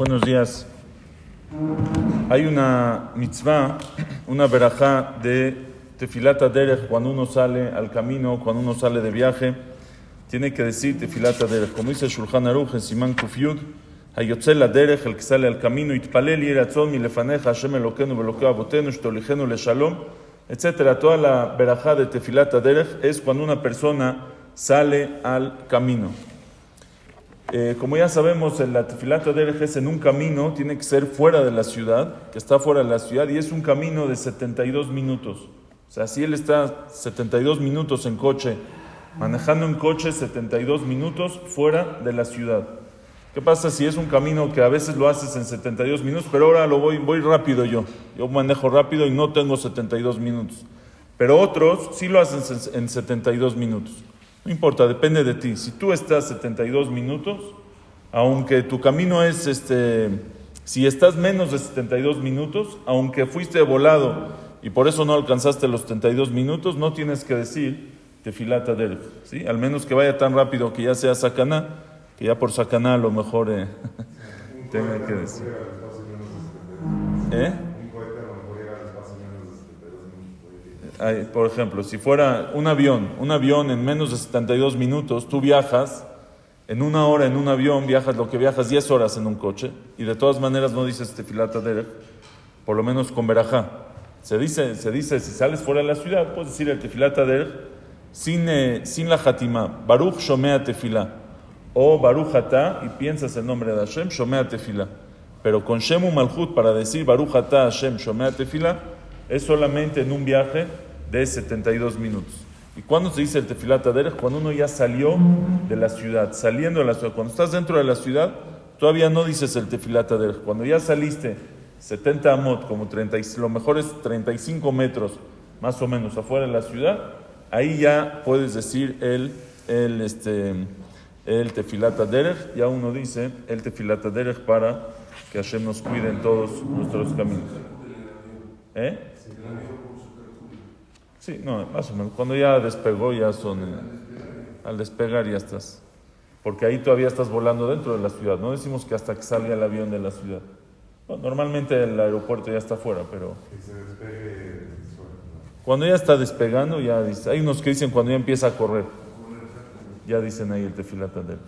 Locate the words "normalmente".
151.18-151.84